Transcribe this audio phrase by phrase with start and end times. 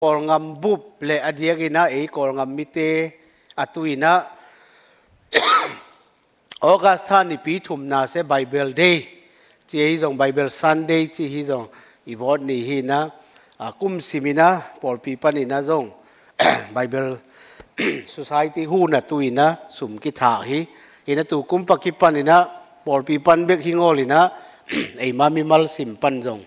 [0.00, 2.88] kol ngam bup le adiagina e eh, kol ngam mite
[3.52, 4.12] atuina
[6.72, 8.96] August tha ni pi thum na se Bible day.
[9.68, 11.66] Chi hi zong Bible Sunday, chi hi zong
[12.12, 12.98] i vot ni hi na
[13.80, 14.48] kum simina
[14.80, 15.92] por pi pani na zong
[16.76, 17.20] Bible
[18.16, 20.64] society hu na tuina sum ki tha hi.
[21.12, 22.38] Ina tu kum pa ki pani na
[22.84, 24.20] por pi pan bek hi ngolina
[25.04, 26.42] ei mami mal sim pan zong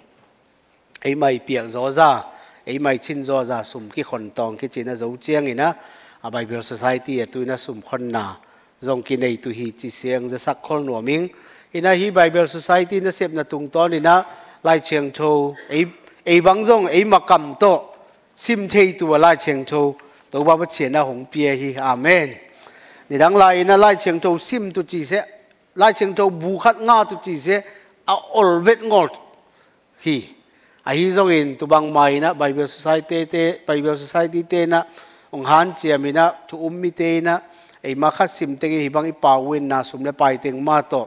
[1.05, 2.32] ei mai piak zo za
[2.65, 5.73] ấy mai chin zo za sum ki khon tong ki china zo chiang ina
[6.21, 8.35] a bible society a tu na sum khon na
[8.81, 11.27] zong ki nei tu hi chi siang za sak khol no ming
[11.73, 14.25] ina hi bible society na sep na tung ton ina
[14.63, 15.85] lai chiang châu, ấy
[16.25, 17.81] ấy bang zong ấy ma kam to
[18.35, 19.95] sim thei tu lai chiang châu,
[20.31, 22.29] to ba ba chen là hong pie hi amen.
[23.09, 25.21] Ni dang lai na lai chiang châu sim tu chi se
[25.75, 27.61] lai chiang châu bu khat nga tu chi se
[28.05, 29.07] a à, ol vet ngol
[29.99, 30.23] hi
[30.85, 34.83] ahi zong in tu bang mai na bible society te, bible society te na
[35.31, 37.39] ong han chiamina tu ummi te na
[37.83, 40.59] ei ma kha sim te hi bang i pa win na sum le pai teng
[40.63, 41.01] ma to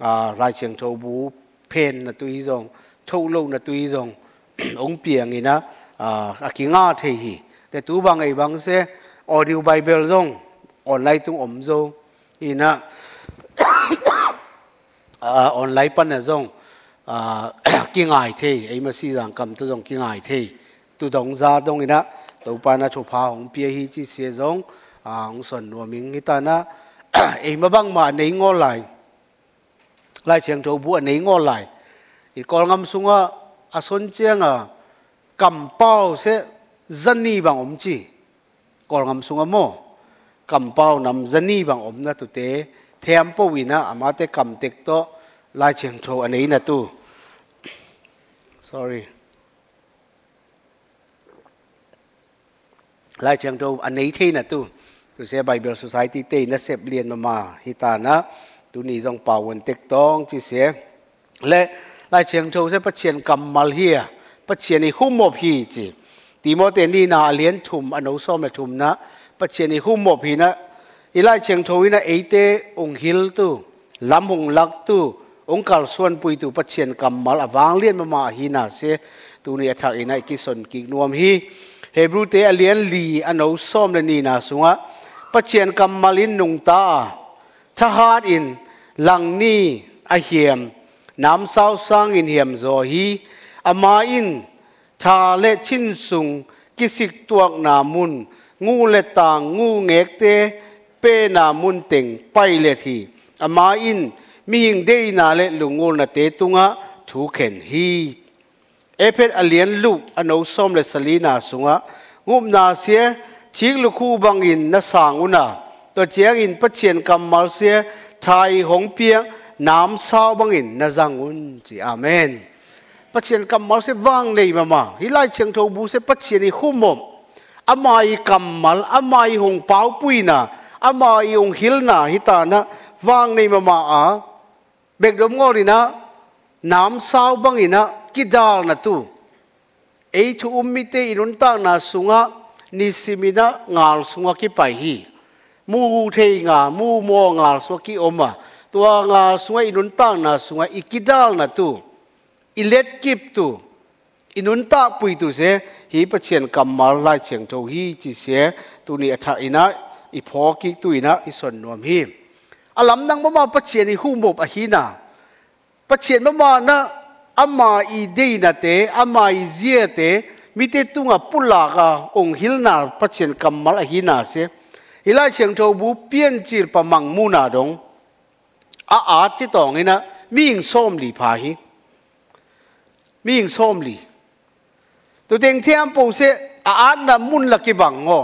[0.00, 1.30] a ah, rai cheng tho bu
[1.68, 2.66] pen na tu hi zong
[3.06, 4.10] tho lo na tu hi zong
[4.84, 5.54] ong piang ina
[5.98, 7.34] ah, a ki nga the hi.
[7.70, 8.86] Te tu bang ei bang se,
[9.28, 10.34] audio bible zong,
[10.84, 11.94] online tung om zo,
[12.42, 12.82] ina
[15.22, 16.50] ah, online pan na zong
[17.10, 17.52] à
[17.94, 20.46] kinh ngài thế ấy mà si rằng cầm tôi dùng kinh ngài thế
[20.98, 22.04] tu đồng ra đông ina
[22.44, 24.62] tu pa na chụp phá hồng bia hi chỉ xe giống
[25.02, 26.64] à hồng xuân và mình người ta na.
[27.42, 28.82] Ấy mà băng mà nấy ngó lại.
[30.24, 31.66] Lại chẳng trâu bùa nấy ngó lại.
[32.36, 33.28] Thì con ngâm sung à
[33.70, 34.66] à xuân chiang à
[35.36, 36.44] cầm bao sẽ
[36.88, 38.00] dân ni bằng ống chỉ.
[38.88, 39.72] Còn ngâm sung à mò
[40.46, 42.64] cầm bao nằm dân ni bằng ống na tu tế
[43.00, 45.06] thêm bao vì na mà cầm tịch to.
[45.54, 46.88] Lại chẳng châu anh ấy na tu
[48.72, 49.02] sorry.
[53.18, 54.66] lại chẳng đâu anh ấy thế là tu
[55.18, 58.22] tu sẽ Bible Society tê nó xếp liền mà mà hi ta na
[58.72, 60.72] tu ni dòng bảo vấn tết tông chỉ sẽ
[61.40, 61.74] lệ
[62.10, 63.94] lại chẳng đâu sẽ bắt chuyện cầm mal hi
[64.46, 65.92] bắt chuyện này hum một hi chỉ
[66.42, 68.96] tí mô tên đi na liền thum anh ấu xóm là thum na
[69.38, 70.54] bắt chuyện này hum một hi na
[71.12, 73.62] ý lại chẳng đâu na ấy tê ông hil tu
[74.00, 75.14] làm hùng lắc tu
[75.50, 78.68] ông kal xuân bùi tu bắt chiến cầm mal avang liên mà mà hi na
[78.68, 78.96] xe
[79.44, 81.40] tu ni athak ina ki son ki nuam hi
[81.94, 84.76] hebrew te alien li ano som lên ni na á.
[85.32, 86.20] Bắt chiến cầm mal à.
[86.20, 87.06] in nung ta
[87.76, 88.54] tha hat in
[88.96, 90.68] lang ni a hiam
[91.16, 93.18] nam sao sang in hiam zo hi
[93.62, 94.40] ama in
[94.98, 96.42] tha le chín sung
[96.76, 98.24] kisik tuak na mun
[98.60, 100.50] ngu le tang ngu ngek te
[101.00, 103.06] pe na mun teng pai le thi
[103.38, 104.10] ama in
[104.46, 108.14] mi hing dei na le lungol na te tunga thu khen hi.
[108.98, 111.82] Epet alian lu ano som le salina sunga.
[112.26, 113.14] Ngum na sia
[113.52, 115.56] chik lu khu bang in na sang una.
[115.94, 117.84] To chiang in pachien kamal sia
[118.20, 119.24] thai hong pia,
[119.58, 121.80] nam sao bang in na zang un chi.
[121.80, 122.40] Amen.
[123.12, 124.94] Pachien kamal se wang nei mama.
[125.00, 126.98] Hilai cheng tho bu se pachien i humom
[127.66, 130.48] amai kamal amai hong pau puina
[130.80, 132.66] amai hong hilna hitana
[133.02, 134.29] wang nei mama a
[135.00, 135.78] bek dom ngor na,
[136.62, 139.06] nam sao bang ina kidal na tu.
[140.12, 142.28] Ei thu ummi te inun ta na sunga
[142.72, 144.96] ni simina ngal sunga ki pai hi
[145.66, 148.34] mu thei nga mu mo ngal so ki oma
[148.72, 151.80] tua ngal sunga inun ta na sunga ikidal na tu.
[152.56, 153.58] Ilet kip tu.
[154.36, 155.60] Inun ta pui tu se
[155.92, 158.50] hi pa chen kamal lai cheng to hi chi se
[158.84, 159.64] tu ni atha ina
[160.12, 162.19] i pho ki tu ina i son nom hi
[162.80, 164.84] alam nang mama chen ni humop a hina
[165.90, 166.76] pathian mama na,
[167.36, 170.22] ama i de na te, ama i zia te,
[170.54, 174.46] mi te tunga pula ga ong hilna pathian kamal a hina se.
[175.04, 177.72] Ila cheng tho bu, pian chir pa mang mu na dong.
[178.86, 179.96] A a chi tong ina,
[180.30, 181.52] mi ing som li pha hi.
[183.24, 183.98] Mi ing som li.
[185.28, 186.28] Tu teng thiam po se,
[186.62, 188.22] a a na mun la ki bang ngo.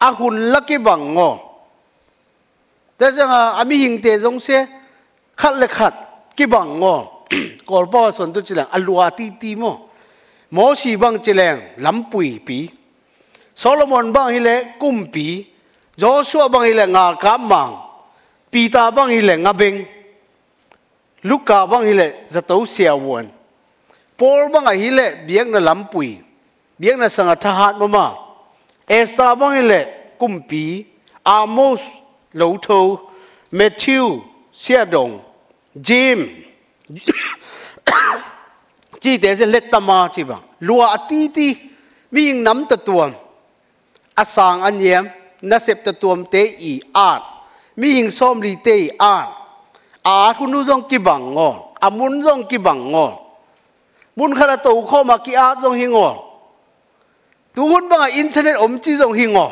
[0.00, 1.30] A hun la ki bang ngo
[3.00, 4.66] thế rằng à mi hình tế giống xe
[5.36, 5.94] khát lệ khát
[6.36, 7.20] cái bằng ngô
[7.66, 9.76] còn bao xuân tôi chỉ là alua ti ti mo.
[10.50, 12.68] Mô si bằng chỉ là lắm bùi bì
[13.56, 15.44] Solomon bằng hi lệ cung bì
[15.96, 17.76] Joshua bằng hi lệ ngà cám mang.
[18.52, 19.84] Peter bằng hi lệ ngà beng.
[21.22, 23.26] Luca bằng hi lệ giật tấu xèo buồn
[24.18, 26.16] Paul bằng hi lệ biếc na lắm bùi
[26.78, 28.10] biếc na sang tha hạt mama
[28.86, 30.84] Esther bằng hi lệ cung bì
[31.22, 31.80] Amos
[32.32, 32.98] lâu thu
[33.52, 34.18] Matthew
[34.52, 35.20] xe đồng
[35.74, 36.26] Jim.
[39.00, 41.56] Chỉ để sẽ lết tâm chỉ bằng lúa tí tí,
[42.10, 43.10] mi ing nam ta tuam
[44.14, 45.04] asang à anyem
[45.42, 47.22] na sep ta tuam te i at
[47.76, 49.28] mi ing som li te i at
[50.02, 50.32] a
[50.88, 53.12] kì bằng ngô à muốn amun kì bằng ngô
[54.16, 56.14] muốn khá là to kho mà ki at zong hi ngô
[57.54, 59.50] tu hun Bằng à internet om chi zong hi ngô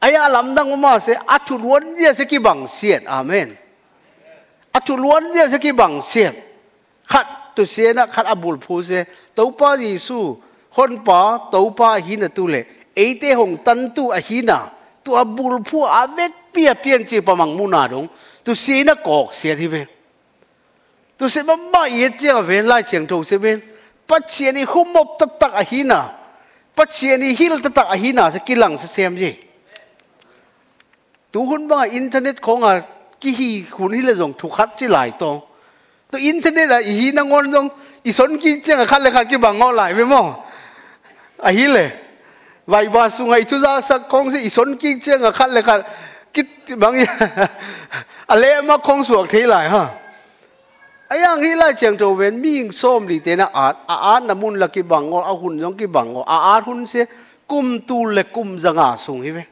[0.00, 3.02] aya lam dang ma se, atu luan như se ki bang siet.
[3.06, 3.56] Amen.
[4.72, 6.34] Atu luan như se ki bang siet.
[7.06, 7.26] Khat
[7.56, 9.04] tu se na, khat abul phu se
[9.34, 10.36] to pa yesu,
[10.70, 12.64] hon pa to pa hi na tu le.
[12.94, 14.68] E thế hong tan tu a hi na.
[15.04, 18.08] Tu abul phu a vek pia pian chi pa mang mu na dong
[18.44, 19.86] tu se na kok se thi ve.
[21.18, 23.60] Tu se ma ma ye che ve, lai cheng to se ve.
[24.06, 26.12] Pa che ni hum mop tak tak a hi na.
[26.74, 29.45] Pa che ni hil tak tak a hi na se kilang se sem gì
[31.36, 32.80] tu hun ba internet ko nga
[33.20, 35.30] ki hi hun hi le jong thu khat chi lai to.
[36.10, 37.68] To internet là hi na ngon jong
[38.08, 40.22] i son ki chang khat le khat ki ba ngo lai ve mo.
[41.48, 41.84] A hi le.
[42.66, 45.62] Vai ba su ngai chu za sa kong se i son ki chang khat le
[45.62, 45.84] khat.
[46.32, 46.42] Ki
[46.76, 46.96] bang
[48.32, 49.84] a le ma kong suak thế lai, ha.
[51.08, 54.34] Ayang hi lai chang to ven ming som li te na a a at na
[54.34, 57.04] mun la ki bang ngo a hun jong ki bang ngo a a hun se
[57.46, 59.44] kum tu le kum zanga sung hi ve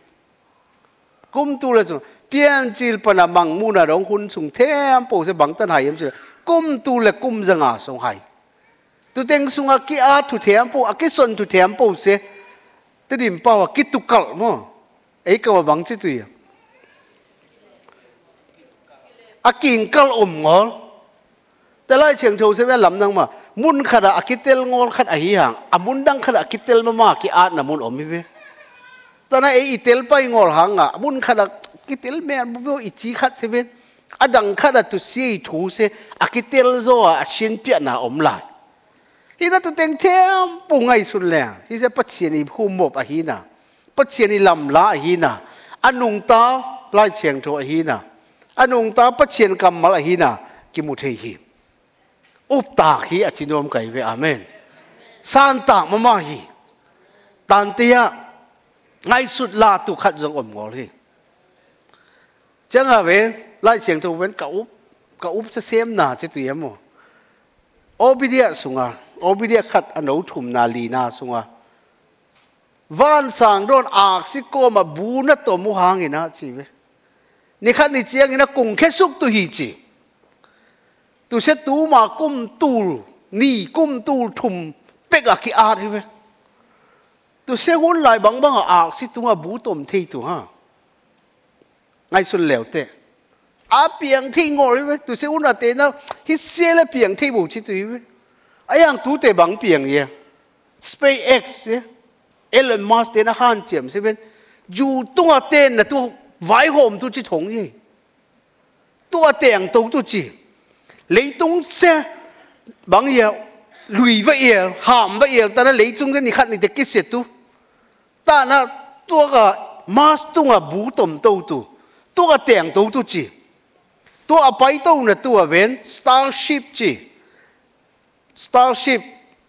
[1.34, 5.24] kum tu le sung pian chil pana mang mu na dong hun sung them po
[5.26, 6.12] se bang tan hai em chil
[6.44, 8.18] kum tu le kum zanga sung hai
[9.14, 11.94] tu teng sung a ki a tu them po a ki son tu them po
[11.94, 12.14] se
[13.08, 14.52] te dim pa wa ki tu kal mo
[15.24, 16.26] ei ka wa bang chi tu ya
[19.42, 20.68] a king kal om ngol
[21.86, 23.26] te lai cheng tho se ve lam nang ma
[23.56, 27.28] mun khara akitel ngol khat a hi hang amun dang khara akitel ma ma ki
[27.28, 28.22] a na mun om mi ve
[29.30, 30.92] tana e itel pai ngol hanga.
[30.98, 31.48] Mun khada
[31.86, 33.68] kitel me bu vo ichi khat se ven
[34.20, 35.88] adang khada tu si thu se
[36.20, 38.42] akitel zo a shin pia na om lai.
[39.40, 42.88] Hi na tu teng them pu ngai sun le hi se patchi ni hu mo
[42.88, 43.40] pa hi na.
[43.96, 45.40] Patchi ni lam la hi na.
[45.82, 46.62] Anung ta,
[46.92, 48.00] lai cheng tho hi na.
[48.56, 50.38] Anung ta patchen kam mal hi na.
[50.72, 51.36] Ki mu the hi.
[52.50, 54.40] Up ta hi a chinom kai ve, amen.
[55.22, 56.40] San ta mama hi.
[57.46, 58.23] Tan tia
[59.04, 60.86] ngay sụt là tu khát giống ổm ngồi đi
[62.68, 64.68] chẳng hà về lại chuyện tu vẫn cậu úp
[65.18, 70.06] cậu úp sẽ xem nà chứ tụi em mồ địa sung à obidia khát anh
[70.06, 71.42] ấu thùm nà lì nà sung à.
[72.88, 76.64] Văn sang đôn ạc sĩ cô mà bú nát tổ mu hàng nà chị về
[77.60, 79.74] ni khát ni chiang nà cùng khét xúc tu hì chỉ.
[81.28, 84.72] Tu sẽ tu mà cung tu ni cung tu thùm
[85.10, 86.02] bếc à kia à thế về
[87.46, 90.40] tu sẽ hôn lại bằng bằng à si tu nga bú tôm thi tu ha.
[92.10, 92.86] Ngay xuân leo te
[93.68, 95.90] à biển thi ngồi với tu sẽ hôn a te nó
[96.24, 97.74] hi xe là biển thi bù chi tu
[98.66, 100.06] ai ăn tu te bằng biển ye
[100.80, 101.74] SpaceX gì,
[102.50, 104.16] Elon Musk te nó han chiếm se bên
[104.68, 107.70] dù tu a ten là tu vai hôm tu chi thong gì,
[109.10, 110.30] tu a teng tu tu chi
[111.08, 112.02] lấy tung xe
[112.86, 113.20] bằng gì,
[113.88, 117.02] lùi vậy hàm vậy ta đã lấy chung cái này khát này để cái gì
[117.02, 117.24] tu
[118.24, 118.66] ta na
[119.06, 119.46] tua ga
[119.86, 121.58] mas tu nga bu tom to tu
[122.14, 123.24] tua ga teng to tu chi
[124.26, 126.90] tua a pai to na tua ven starship chi
[128.34, 129.02] starship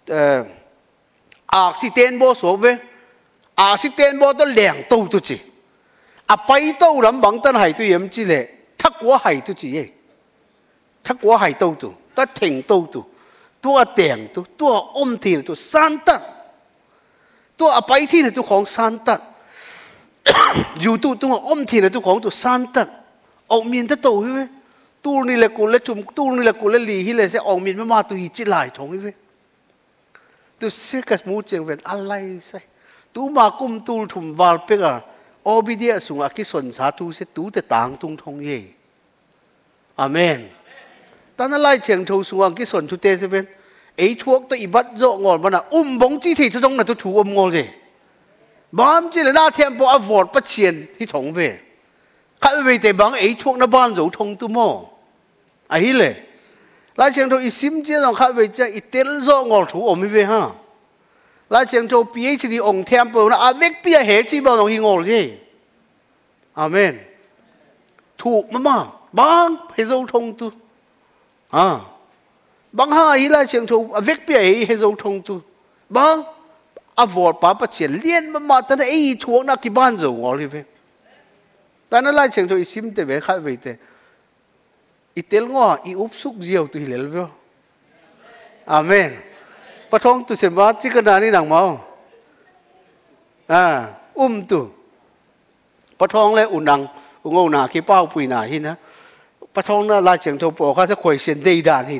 [0.10, 0.44] uh,
[1.48, 2.77] accident bo so ve
[3.56, 5.38] accident bo to leng to tu chi
[6.28, 8.40] a pai to ram bang tan hai tu yem chi le
[8.78, 9.85] thak wa hai tu chi ye
[11.04, 13.02] thak wa hai to tu ta theng to tu
[13.61, 16.21] tua teng tu tua om thi tu san tat
[17.58, 19.20] ตัวอภัยที่ในตัวของสันตัด
[20.82, 22.89] อยู่ตัวตัวอมที่ในตัวของตัวสันตัด
[23.51, 24.43] ออกมีนตะโตใช่ไหม
[25.05, 29.08] ตู้นี่แหละกูเละจุ่มตู้นี่แหละกูเละลีที่เลยเสียออกมีนไม่มาตัวหิจิลายทองใช่ไหม
[30.58, 32.13] ตัวเสียกับมูเจงเป็นอะไร
[32.49, 32.60] ใช่
[33.15, 34.94] ตัวมากุมตูถุมวาลเปกะ
[35.46, 38.58] อบิเดียสุงอากิสนสาธุเสียตัวแต่ต่างตุงทงเย่
[40.01, 40.41] อาเมน
[41.37, 43.44] ตอนนั้นไล่เชียงทูสุงอากิสนทุเตเสเป็น
[43.97, 46.83] ấy thuốc tôi bắt dỗ ngồi, mà là um bóng chi thì tôi trong là
[46.83, 47.66] tôi thú um ngồi gì.
[48.71, 51.59] Bám chỉ là na thêm bộ vọt bắt tiền thì thống về.
[52.42, 54.81] Khai về để bằng ấy thuốc nó ban dấu thông tu mò
[55.68, 56.14] ấy à, lệ
[56.95, 60.09] lại chẳng thôi sim chia rằng khai về chẳng ít tiền dỗ ngồi thú ôm
[60.09, 60.49] về, ha.
[61.49, 64.81] Lại chẳng thôi PhD ông thêm bộ nó à vết bia hết chỉ bao nhiêu
[64.81, 65.31] ngồi gì.
[66.54, 66.97] Amen.
[68.18, 70.49] Thủ mà mà bám phải dấu thông tu
[71.49, 71.75] à
[72.76, 75.42] bang ha, hi lai cheng tho avek pe hi, he zo thong tu.
[75.90, 76.24] Bang
[76.98, 80.40] avor pa pa chen lien ma ma ta ei thuang na ki ban zo ngol
[80.40, 80.64] hi ve.
[81.90, 83.76] Ta na la cheng tho isim te ve kha ve te.
[85.16, 87.26] Itel ngo, i up suk jiao tu hi lel ve.
[88.68, 89.16] Amen.
[89.90, 91.80] Pa thong tu se ma chi ka na ni nang mau
[93.48, 94.70] à um tu.
[96.00, 96.88] Bắt thong le unang
[97.24, 98.76] ngô na khi bao bùi na hi na.
[99.54, 102.00] Bắt thong na lai chừng thâu bộ khá sẽ khỏe xin đây đàn hi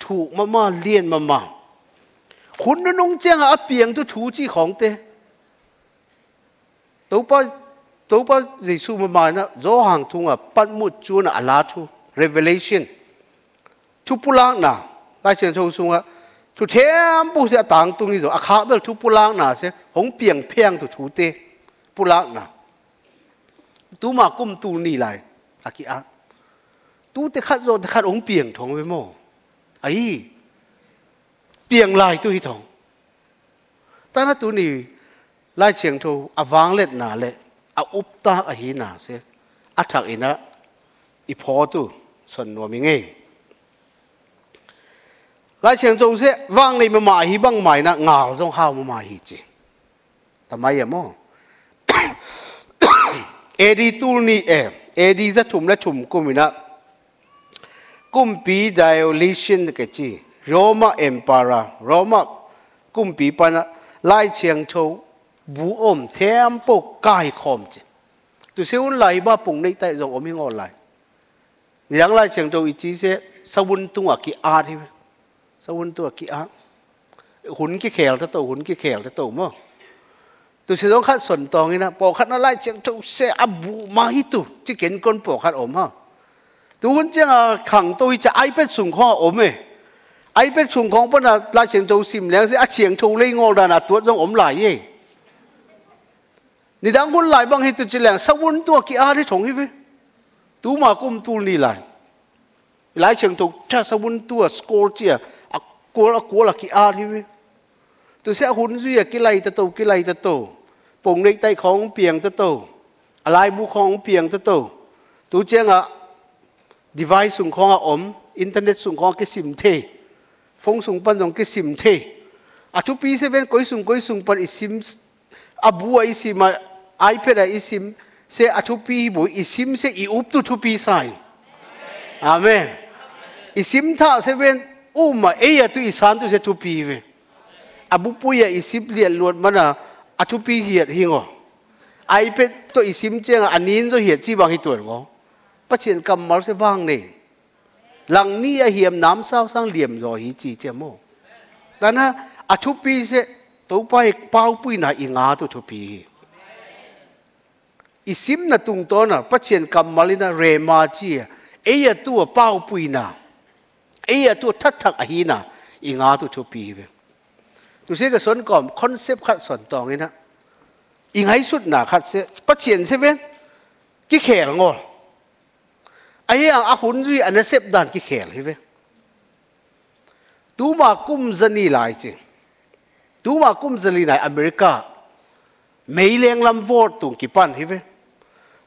[0.00, 1.42] ông tu sẽ um súc diêu le pieng thằng diêu chê Amen.
[1.42, 1.58] Cái đó cái chỉ nó là về ấy lấy tung thuộc tôi bên ibat zo
[1.58, 1.60] ngol hiwe tana tuni bible sunday ni aven pachien kamal se ven wang nei mama
[1.60, 4.96] thu mama lien mama khun nu nung chang a piang tu thu chi khong te
[7.08, 7.42] to pa
[8.08, 11.86] to pa jesu mama na zo hang thunga pat mu chu na ala thu
[12.16, 12.84] revelation
[14.06, 14.74] thu pulang na
[15.24, 16.00] lai chen thâu sunga
[16.56, 19.70] thu thêm bu se tang tung ni zo a kha bel thu pulang na se
[19.94, 21.32] hong piang phiang tu thu te
[21.96, 22.46] pulang na
[24.00, 25.18] tu mà cung tu ni lại
[25.62, 25.84] à kia
[27.12, 29.12] tu te khát rồi te khát ống biển thong với mồ
[29.86, 30.24] ấy
[31.68, 32.60] biển lại tu hi thong
[34.12, 34.64] ta na tu ni
[35.56, 37.30] lai chiang thu à vang let na le
[37.74, 39.14] à up ta à hi na se
[39.74, 40.38] à thak ina
[41.26, 41.88] i pho tu
[42.26, 43.02] son no mi nge
[45.62, 48.72] lai chiang thu se vang nei ma ma hi bang mai na ngào zong hao
[48.72, 49.36] ma ma hi chi
[50.48, 51.14] ta mai ya mo
[53.58, 56.52] edi tul ni e edi za thum la thum kumina
[58.10, 62.24] kumpi Diocletian cái chi roma empire roma
[62.92, 63.64] kumpi pana
[64.02, 65.04] lai chiang Châu
[65.46, 67.80] bu om thêm bộ cai khom chứ
[68.54, 70.68] tu se un lại ba pung nei tai zo lại, ngol lai
[71.90, 74.74] yang lai chiang chí sẽ sau sawun tung ki a thi
[75.66, 76.44] tung tu ki a.
[77.58, 79.44] Hun cái khèo ta tổ, hun cái khèo ta tổ mà,
[80.66, 83.28] tu sẽ dong khát sồn tòng như na bỏ khát nó lại chẳng Châu sẽ
[83.28, 84.46] abu mà hít tu.
[84.64, 85.86] Chỉ kiến con bỏ khát ôm ha
[86.80, 87.26] ตัวคนเจ้า
[87.70, 89.42] ขังตัวจะไอเป็ดสูงข้ออมเอ
[90.34, 94.72] ไอเป็ดสูงของปนลาเฉียงตัวสิมแล้วสิอาเฉียงทูเลยงอดานาตัวจงอมไหลเย่
[96.82, 99.60] นี่ดังคนไหลบางเหตุจิแหลงสกวุนตัวกี่อาที่ถงให้ไป
[100.62, 101.66] ตัวมากุมตัวนี่ไหล
[102.98, 105.12] ไหลเฉียงตัวชาสกวุนตัวสกอร์เจีย
[105.54, 105.64] อัก
[105.96, 107.14] กัวละกัวละกี่อาที่ไป
[108.24, 110.28] ตัวเสียหุ่นเสียกี่ไหลตะโตกี่ไหลตะโต
[111.04, 112.42] ปงในใต้ของเปียงตะโต
[113.24, 114.50] อะไรบุของเปียงตะโต
[115.30, 115.78] ตัวเจ้า
[116.96, 119.82] device sung khong a om internet sung khong cái sim thế
[120.60, 122.00] phong sung pan dòng cái sim thế
[122.72, 124.80] à tu pi seven koi sung koi sung pan sim
[125.56, 126.38] abu ai sim
[126.96, 127.92] a ipad ai sim
[128.28, 131.10] se à tu pi bu sim se i up tu tu pi sai
[132.20, 132.68] amen
[133.54, 134.60] isim tha se ven
[134.94, 137.02] uma eya tu isan tu se tu pi ve
[137.90, 139.74] abu puya isip liat luat mana
[140.18, 141.24] atu pi hiat hingo
[142.08, 145.15] ai pe to isim cheng anin zo hiat chi bang hi tuol ngo
[145.68, 147.02] ปัจเชียนกำมอลเสว่างนี่
[148.12, 150.82] หลังนี้อเหียมน้ำเศร้าสร้างเหลี่ยมรอหิจีเจโม
[151.78, 152.06] แต่นะ
[152.50, 153.12] อาชุปีเส
[153.70, 153.92] ตัวไป
[154.30, 155.82] เป้าปุยนาอิงาตุทุปี
[158.08, 161.08] อิสิมนาตุงตัวน่ะปัจเชียนกำมอลินาเรมาจี
[161.64, 163.04] เอียตัวเป้าปุยนา
[164.06, 165.38] เอียตัวทัดทักอหีนา
[165.86, 166.78] อิงาตุทุปีเว
[167.86, 170.12] ตุเสกสนก่อนคอนเซปต์ขัดสอนตองนี่นะ
[171.16, 172.14] อิงไหสุดหนาขัดเส
[172.46, 173.16] ปัจเชียนเสเวน
[174.10, 174.70] กี่แข่งงอ
[176.26, 178.54] ai ang ahun zui an sep dan ki khel hi ve
[180.56, 182.12] tu ma kum zani lai chi
[183.26, 184.82] tu ma dân đi lại america
[185.86, 187.78] mei leng làm vot tu ki pan hi vậy,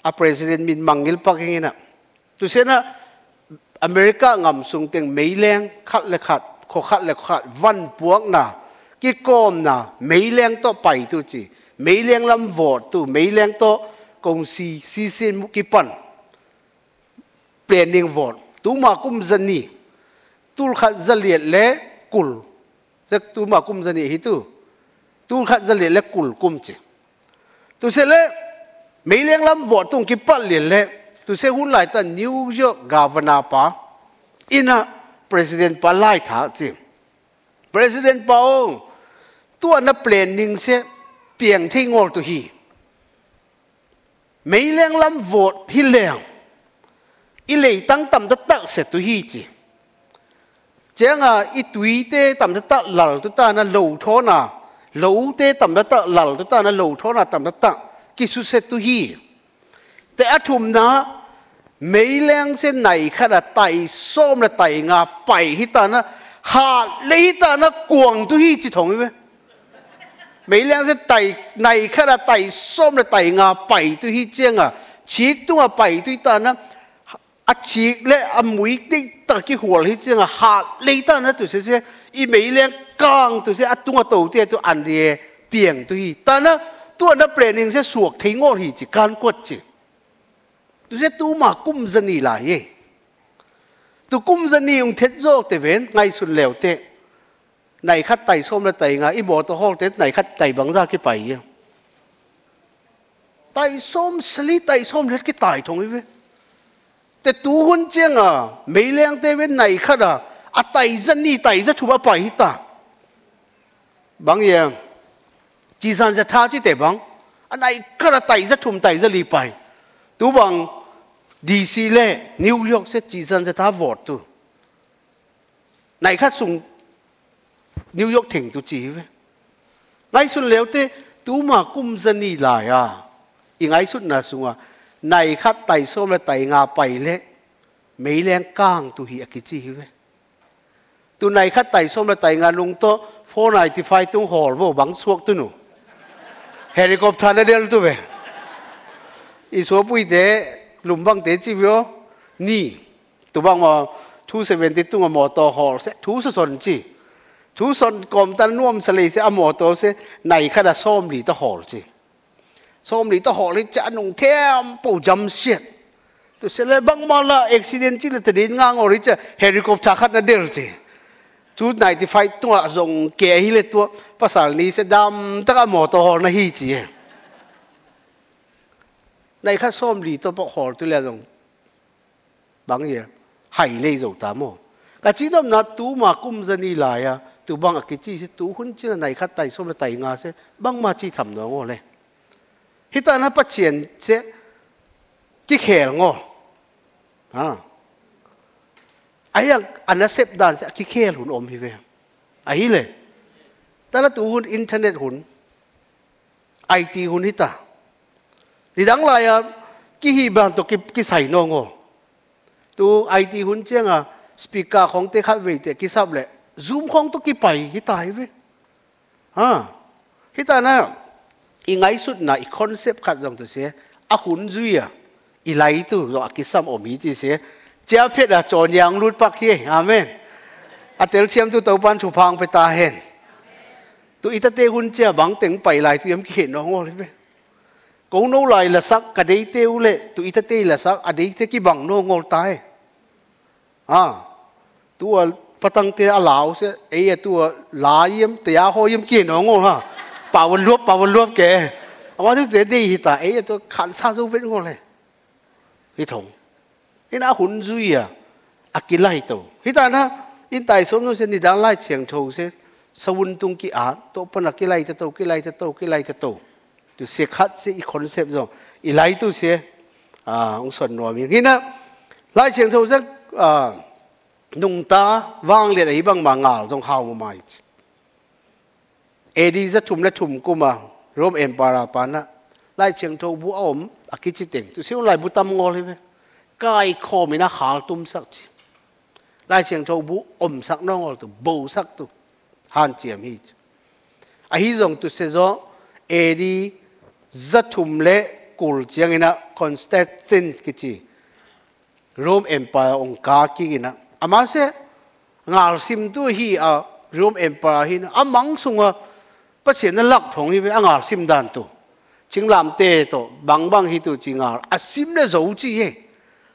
[0.02, 1.72] a à, president min mangil pakingina
[2.38, 2.84] tu na
[3.80, 8.24] america ngầm sung tiền mei leng khát le khát kho khát le khát van buộc
[8.24, 8.52] na
[9.02, 11.44] ki kom na mei leng to pai tu chứ,
[11.78, 13.78] mei leng làm vot tu mei leng to
[14.22, 15.90] công si si xin mu ki pan
[17.70, 19.62] planning vot tu ma kum zani
[20.56, 21.66] tul khat zaliet le
[22.14, 22.30] kul
[23.12, 24.36] zek tu ma kum zani hi tu.
[25.30, 26.74] Tul khat zaliet le kul kum chi
[27.80, 28.22] tu se le
[29.06, 30.82] mấy liang lam vote tung ki pat liền le
[31.26, 33.64] tu se hun lại ta new york governor pa
[34.58, 34.78] ina
[35.30, 36.70] president pa lai tha chi
[37.74, 38.74] president pa ong
[39.60, 40.76] tua na planning se
[41.38, 42.42] piang thei ngol tu hi
[44.46, 46.20] mấy liang lam vote hi leng
[47.50, 49.34] อีลัย类当当的得是都稀子。
[50.96, 54.50] 这样啊，一堆的当的得老的得那老托那，
[54.94, 57.66] 老的当的得老的得那老托那当的得，
[58.16, 59.18] 技术是都稀。
[60.16, 60.90] แต่อาทุมนะ
[61.90, 63.62] ไม่เลี้ยงเส้นไหนขนาดไต
[64.14, 66.00] ส้มและไตงาไปฮิตานะ
[66.52, 66.72] หา
[67.08, 69.06] เลยฮิตานะกวงตุฮีจีตของไหม
[70.48, 71.14] ไม่เลี้ยงเส้นไต
[71.62, 72.32] ไหนขนาดไต
[72.74, 74.70] ส้มและไตงาไปตุฮีเจ้างอะ
[75.12, 76.52] ชีกตัวไปตุยตานะ
[77.49, 78.85] กวงตัวฮีจีถงไหม mấy lẽ sẽ tay này khá là tay xôm là tay ngà bảy tôi
[78.85, 78.89] hi chiang à chỉ tung à bảy tôi ta nó à chỉ lẽ à mũi
[78.91, 81.81] tí ta cái hồ hi chiang à hạt lấy ta nó tôi sẽ sẽ
[82.13, 82.69] y mấy lẽ
[82.99, 85.11] càng tôi sẽ à tung à đầu tiên tôi ăn đi
[85.51, 86.59] biển tôi hi ta nó
[86.99, 89.57] tôi nó planning sẽ suộc thấy ngon hi chỉ can quất chỉ
[90.89, 92.67] tôi sẽ tu mà cung dân đi lại
[94.11, 96.79] tu cung dân đi dùng thiết dốc để về ngay xuân lèo tệ
[97.89, 101.09] ในคัดไต่ส้มและไต่งาอีหมอตัวห้องเต็ในคัดไต่บังซากี่ไป
[103.55, 105.97] ไต่ส้มสลีไต่ส้มเล็ดกี่ไต่ทงอีเว
[107.22, 108.32] แต่ตูหุ่นเจียงอะ
[108.72, 110.06] ไม่เลี้ยงเตเวนไหนขะด
[110.58, 112.10] อะไตจะนี่ไตจะถูกไป
[112.42, 112.52] ตา
[114.28, 114.68] บางอย่าง
[115.82, 116.96] จีซันจะท้าจีเตบัง
[117.50, 117.66] อันไหน
[118.02, 119.36] ขะดไตจะถุมไตจะลีไป
[120.20, 120.54] ตูบัง
[121.50, 122.08] ดีซีเล่
[122.46, 124.16] นิวยอร์กเซจีซันจะท้าวอดตู
[126.02, 126.52] ไหนขะส่ง
[128.00, 129.04] นิวยอร์กถึงตูจีเว้
[130.12, 130.76] ไงสุดแล้วเต
[131.26, 132.84] ตูมากุมจะนี่ลายอะ
[133.60, 134.56] อีไงสุดนะสุงอะ
[135.12, 137.22] ในขัดไตส้มและไตงาไปเล็ก
[138.02, 139.80] ไม่แรงก้างตุฮีอกิจิเว
[141.20, 142.86] ตุในขัดไตส้มและไตงาลุงโต
[143.30, 145.48] โฟนไอติไฟตุงหอลวบังสวกตุนู
[146.76, 147.88] เฮลิคอปเตอร์เดียวตัวเว
[149.54, 150.16] อีสวปุยเด
[150.88, 151.76] ลุมบังเตจิวิโอ
[152.48, 152.66] นี่
[153.34, 153.74] ตัวบังว่า
[154.30, 156.76] ทูเซเวนติตุงมอตอหอลเซทูสสนจิ
[157.58, 159.84] ทูสนกรมตันน่วมสลีเซอมอโตเซ
[160.30, 161.80] ในขัดส้มหลีตะหอลจิ
[162.90, 165.62] som li to ho li cha nung them po jam sian
[166.40, 170.12] tu se le bang ma la accident chi le tadin ngang rồi cha helicopter khat
[170.14, 170.22] na
[171.78, 173.88] này thì phải 95 tua dùng ke hi le tu
[174.20, 176.76] pasal ni sẽ đâm, ta ka mo to ho na hi chi
[179.44, 181.20] này khác xóm lì tôi bọc hồn tôi là dùng
[182.68, 183.06] bằng gì à?
[183.50, 184.58] hay lấy dầu tám mồ
[185.02, 188.18] cái chỉ đó là tú mà cung dân đi lại à tú bằng cái chi
[188.18, 191.10] sẽ tú hun chứ này khác tài xóm là tài nga sẽ bằng mà chi
[191.10, 191.80] thầm đó ngồi này
[192.94, 194.08] ฮิตานะปะเจียนเจ
[195.50, 196.16] กิเขลงอะ
[199.32, 201.66] ไอ้ยังอันนั้นเซฟดานเสกิเขลหุ่นอมฮิเว
[202.46, 202.86] ไอ้เลย
[203.90, 205.16] แต่ละตัวหุ่นอินเทอร์เน็ตหุ่น
[206.68, 207.50] ไอทีหุ่นฮิตา
[208.76, 209.38] ดิดังไรอะ
[210.02, 211.64] กิฮีบังตัวกิกิใส่นองอ่
[212.78, 214.00] ตัวไอทีหุ่นเจีงอะ
[214.42, 216.28] สปีกเกอร์ของเตคับเวทเตกิซับเลย
[216.66, 218.20] ซูมของตัวกิไปฮิตาฮิเว
[219.40, 219.50] อ่า
[220.38, 220.74] ฮิตานะ
[221.68, 223.72] i ngai sut na i concept khat jong tu se
[224.10, 224.88] a hun zui a
[225.46, 227.38] i lai tu zo ki sam o mi ti se
[227.86, 230.08] chia phet a chon yang lut pak hi amen.
[230.98, 232.94] A tel chiam tu to pan chu phang pe ta hen
[234.22, 237.06] tu ita te hun chia bang teng pai lai tu em ki no ngol ve
[238.10, 241.00] ko no lai la sak ka dei te u le tu ita te la sak
[241.04, 242.60] a dei te ki bang no ngol tai
[243.88, 244.14] à
[244.98, 245.16] tu
[245.62, 247.40] bắt tăng tiền à lão sẽ ấy tu
[247.72, 249.82] lá yếm tiền hoa em kia nó ngon ha
[250.34, 251.70] bảo vấn luộc bảo vấn luộc kệ
[252.18, 254.76] mà thứ tiền đi ta ấy tu khăn xa dấu vết ngon này.
[255.98, 256.26] Cái thùng.
[257.12, 258.08] Cái nào hùn duy à?
[258.72, 260.10] À cái lại tổ cái ta na
[260.50, 262.50] in tài số nó sẽ đi đang lại chiang châu sẽ
[262.94, 265.90] sau vun tung cái á tổ phân là cái lại tổ cái lại tổ cái
[265.90, 266.38] lại tổ
[266.98, 268.46] tu sẽ khát sẽ concept rồi.
[268.82, 269.60] Ý lại tu sẽ
[270.24, 271.28] à ông xuân nói mình.
[271.32, 271.62] Cái na
[272.36, 273.04] lại chiang châu rất
[273.38, 273.72] à
[274.56, 275.22] nung ta
[279.40, 280.78] wang le hi bang mangal jong haw ma mai edi za thum la thum kuma
[281.16, 282.28] rom empara pana
[282.78, 285.96] lai cheng tho bu om akichi teng tu siu lai bu tam ngol hi
[286.60, 288.42] kai kho mi na khal tum sak chi
[289.50, 292.08] lai cheng tho bu om sak no ngol tu bo sak tu
[292.70, 293.38] han chiam hi
[294.50, 295.58] a hi jong tu se zo
[296.08, 296.72] edi
[297.32, 301.02] za thum le kul chiang ina constantine kichi
[302.18, 304.72] rom empire ong ka ki ina ama se
[305.48, 308.28] ngal sim tu hi a rom empire hi amang sunga pa chen na lak thong
[308.28, 308.48] hi a ngal sim dan tu ching lam te to bang bang hi tu chingal
[308.48, 308.48] a sim le zo chi he thế chăng ô tập bi đồ xuống khi na
[308.48, 308.78] rom empire amma hun sunga ven miếng tâm đất đất christian xuống à.
[308.78, 308.78] um do um ngol to xuống hi mai bám chi le christian ai le na
[308.78, 308.78] se pa nga mo tu i ko ngam da ne buddha ba ta hi le
[308.78, 308.78] ya thu nga chi dan pong sa na tu seu na na omi be da
[308.78, 308.94] na ming tam bat ta tu seu na om to om ngol
[309.66, 311.66] bất chỉ nó lọc thùng như với anh ở sim đàn tu
[312.30, 315.80] chính làm tê tổ bằng bằng hi tu chỉ ngờ à sim nó dấu chi
[315.80, 315.92] hết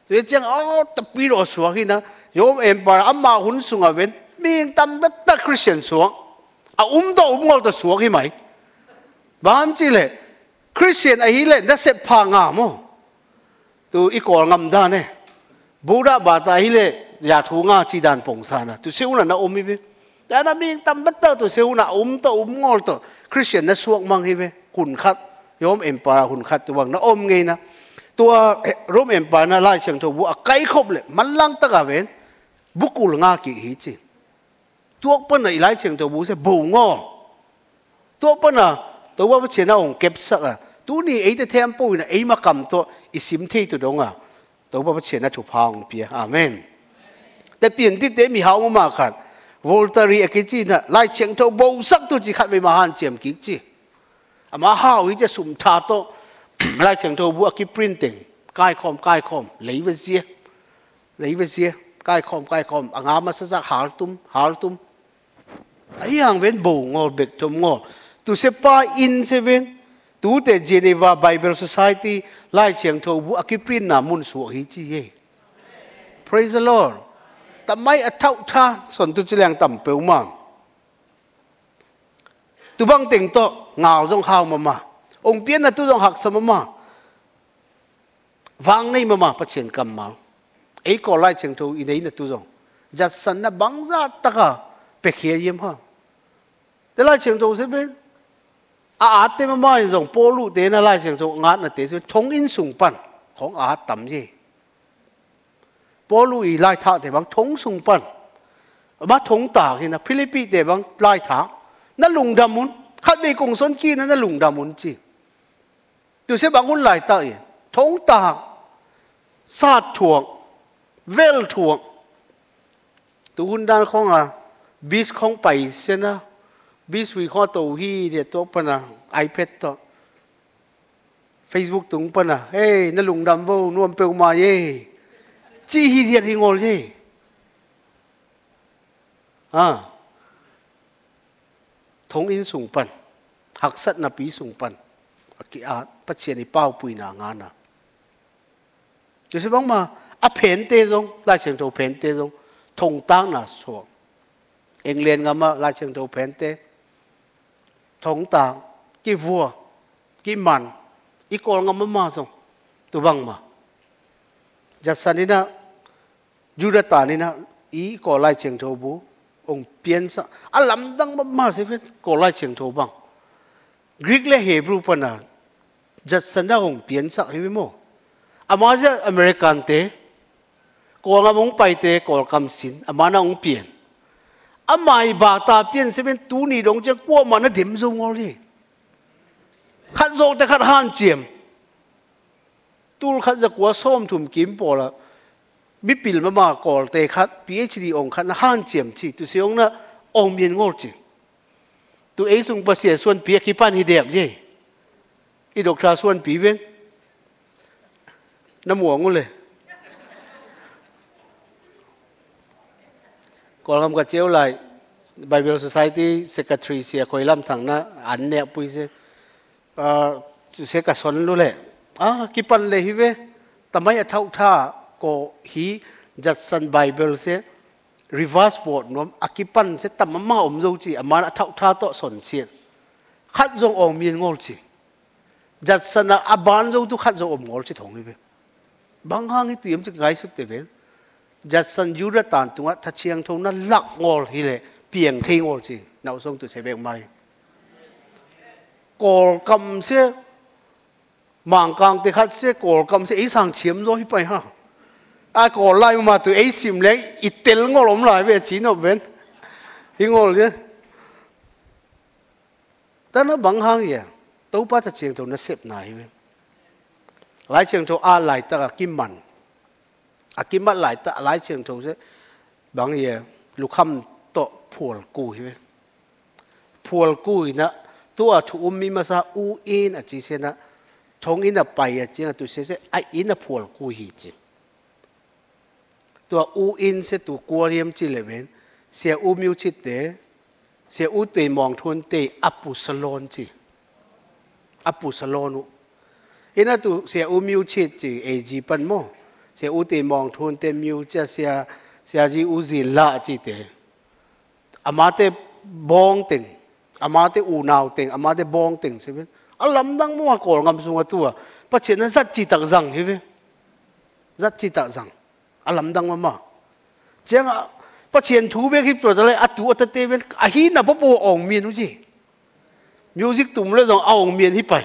[0.09, 2.01] thế chẳng ô tập bi đồ xuống khi nó
[2.35, 6.13] yom em bà anh mà huấn xuống ở bên miền tâm đất ta Christian xuống
[6.77, 8.31] à um đâu um ngồi ta xuống khi mày
[9.41, 10.11] bám chi lệ
[10.81, 12.73] Christian ấy lệ nó sẽ phá ngả mô
[13.91, 15.05] tu ít còn ngầm đàn này
[15.83, 19.15] Buddha bà ta ấy lệ giả thú ngã chi đàn phồng sàn à tu siêu
[19.15, 19.77] là nó ôm đi
[20.27, 22.97] แต่นามิงตั้มบัตเตอร์ตัวเซลน่ะอุ้มตัวอุ้มงอลตัว
[23.33, 24.43] คริสเตียนนะสวกมังเห้เว
[24.77, 25.17] คุณคัด
[25.63, 27.57] ยอมเอ็มปาราคุณคัดตัววังนะอมไงนะ
[28.19, 28.31] ตัว
[28.95, 32.05] รูมเอ็มปาน่ะไล่เชียงทวักไก่ครบเลยมันลังตะกาเวน
[32.81, 33.93] บุกุลงากิฮิจิ
[35.03, 36.89] ตัวปนไล่เชียงทวัวเสบูงอ
[38.23, 38.69] ตัวปนอะ
[39.17, 40.55] ตัวว่าเชนะองเก็บสักอะ
[40.87, 42.81] ตัวนี้ไอ้แต่เทมปุยนะไอ้มากำตัว
[43.15, 44.11] อิสิมทีตัวดงอะ
[44.71, 46.53] ตัวว่าเชนะาถูกพังเปียอาเมน
[47.59, 49.13] แต่เปลี่ยนที่เตมีหาวมาขัน
[49.65, 52.77] voltari e cái kichi na lai cheng tho bo sak tôi chỉ khat về ma
[52.77, 53.59] han chem ki chi.
[54.51, 56.07] Ama hao hi che sum tha to
[56.79, 58.15] lai cheng tho bu a ki printing.
[58.55, 60.21] Kai khom kai khom lấy ve gì,
[61.19, 61.71] lấy ve gì,
[62.05, 64.77] kai khom kai khom à ngắm mà sẽ sa har tum har tum
[66.01, 67.79] ai hàng ven bo ngol bek thom ngol
[68.25, 69.77] tôi sẽ pa in sẽ ven
[70.21, 72.21] tôi tại geneva bible society
[72.53, 75.03] lai cheng tho bu a print na mun su hi chi ye.
[76.31, 77.04] Praise the lord
[77.67, 80.23] tầm mấy ở thâu tha sổn tu chỉ làng tầm biểu mà.
[82.77, 84.81] Tu băng tỉnh to ngào trong hào mà
[85.23, 86.61] ông biết là tu trong học sớm mà
[88.59, 90.05] vang này mà phát triển cầm mà.
[90.85, 92.43] Ấy có lại chẳng thâu ý đấy là tu trong
[92.93, 94.57] giặt sân là băng ra tất cả
[95.03, 95.69] bề khía yếm ha
[96.97, 97.89] thế lại chẳng thâu sẽ biết
[98.99, 101.69] à à thế mà mà dòng polu thế là lại chẳng thâu ngát là
[102.31, 102.95] in sùng pan
[103.39, 104.29] không à tầm gì
[106.09, 108.01] polu i lai thả để bằng thong sung pan
[109.01, 111.47] ba thong tả ki na Philippines để bằng lai thả,
[111.97, 112.69] na lùng da mun
[113.03, 114.95] khát bị kong xuân ki na na lung da mun chi?
[116.27, 117.33] Tu se bang un lai ta ye
[117.73, 118.35] thong ta
[119.49, 120.25] sa thuang
[121.07, 121.81] vel thuang
[123.35, 124.29] tu hun dan khong à,
[124.81, 126.19] bis khong phải xe na
[126.89, 128.81] bis wi kho to hi để to pa na
[129.13, 129.77] ipad to
[131.53, 132.25] facebook tung pa à?
[132.25, 134.85] na hey na lùng dam vô nuông pe ma ye
[135.67, 136.91] chi hi thiệt thì ngồi gì?
[139.51, 139.79] À.
[142.09, 142.89] Thống in sùng phần
[143.59, 144.75] học sách là bí sùng phần.
[145.51, 147.51] Kỹ à bắt pathian đi bao bụi nào nga à
[149.29, 149.87] chứ sẽ bóng mà
[150.21, 152.31] à phèn tê rong lại chẳng đầu phèn tê rong
[152.77, 153.85] thông tăng là xuống
[154.85, 156.57] anh liền ngắm mà lại chẳng đầu phèn tê.
[158.01, 158.61] Thông tăng
[159.05, 159.51] cái vua
[160.25, 160.71] cái man
[161.31, 162.27] cái con ngắm mà rong
[162.91, 163.35] tụ băng mà
[164.85, 165.39] jasanina
[166.59, 167.29] judatanina
[167.73, 168.93] i ko lai cheng tho bu
[169.49, 172.93] ong pian sa alam dang ma ma se phet ko lai cheng tho bang.
[174.01, 175.21] Greek le hebrew pana
[176.07, 177.73] jasana ong pian sa hi mo
[178.49, 179.91] ama ja american te
[181.03, 183.67] ko nga mong pai te ko kam sin Amana à, na ong pian
[184.67, 187.77] amai à, ba ta pian se ven tu ni dong che ko ma na dim
[187.77, 188.37] zo ngol ni
[189.95, 190.91] khat zo te khat han
[192.99, 194.91] chiam tul khat za kwa som thum kim po la
[195.83, 199.27] bi pil ma ma kol te khat phd ong khat na han chiam chi tu
[199.27, 199.71] siong na
[200.13, 200.91] ong mien ngol chi
[202.17, 204.39] tu ei sung pa sia suan pi ki pan hi dek ye
[205.55, 206.57] i dok tra suan pi ven
[208.67, 209.25] na muang ngule
[213.63, 214.59] kol ngam ka cheu lai
[215.17, 218.89] Bible Society, Secretary sia khoi lam thang na an ne pui se.
[219.79, 220.19] Ah,
[220.59, 221.55] A se ka son lu le
[221.99, 223.15] à cái phần lệ hi về
[223.73, 225.81] tamai ấy thâu tha có hi
[226.19, 227.41] jat san bible sẽ
[228.11, 229.11] reverse word nom.
[229.21, 230.97] Akipan se tam ma om zo chi.
[231.03, 232.47] Mà thâu tha to son sian
[233.33, 234.55] khát zong ông miên ngô chi.
[235.63, 238.13] Jat là à aban dâu tu khát zo ông ngô chi thong hi ve
[239.05, 240.63] bang hang hi tiệm chi gái suốt te về,
[241.45, 244.61] jat san yu ra tan á tha chiang thong là lặng ngô hi lệ,
[244.93, 245.79] pieng thi ngô chi.
[246.03, 247.03] Nào xong tụi sẽ về mai.
[248.99, 250.13] Cổ cầm se
[251.45, 254.41] mang kang te khat se kol kam se ei sang chiam zo hi pai ha
[255.33, 258.61] a kol lai ma tu ei sim le i tel ngol om lai ve chi
[258.61, 258.99] no ben
[259.99, 260.49] hi ngol ye
[263.13, 264.01] ta na bằng hang ye
[264.51, 266.05] tàu pa ta chiang to na sep nai ve
[267.49, 269.13] lai chiang to a lai ta kim man
[270.37, 271.93] a kim man lai ta lai chiang to se
[272.73, 273.15] bằng ye
[273.57, 274.01] lu kham
[274.33, 275.55] to phul ku hi ve
[276.85, 277.69] phul ku na
[278.17, 280.53] tu a thu um mi ma sa, u in a chi se na
[281.25, 284.09] thong in a pai a chinga tu se se ai in a phol ku hi
[284.21, 284.31] chi
[286.29, 288.45] tua u in se tu kwariam chi leven
[288.99, 289.99] se u miu chi te
[290.97, 293.47] se u te mong thun te apu salon chi
[294.91, 295.63] apu salonu
[296.61, 299.01] ina tu se u miu chi chi e ji pan mo
[299.59, 301.45] se u te mong thun te miu cha se
[302.05, 303.57] se ji u zi la chi te
[304.91, 305.27] amate
[305.91, 306.47] bong ting
[307.07, 309.11] amate u nau ting amate bong ting se
[309.59, 311.35] ben alam dang mo ko ngam sunga tua
[311.71, 313.19] pa chen na zat chi tak zang hi ve
[314.39, 315.09] zat chi tak zang
[315.65, 316.39] alam dang ma ma
[317.27, 317.47] chang
[318.13, 320.95] pa chen thu be ki pro dale tu at te ben a hi na po
[320.95, 321.99] po ong mien ji
[323.15, 324.85] music tum le dong ong mien hi pai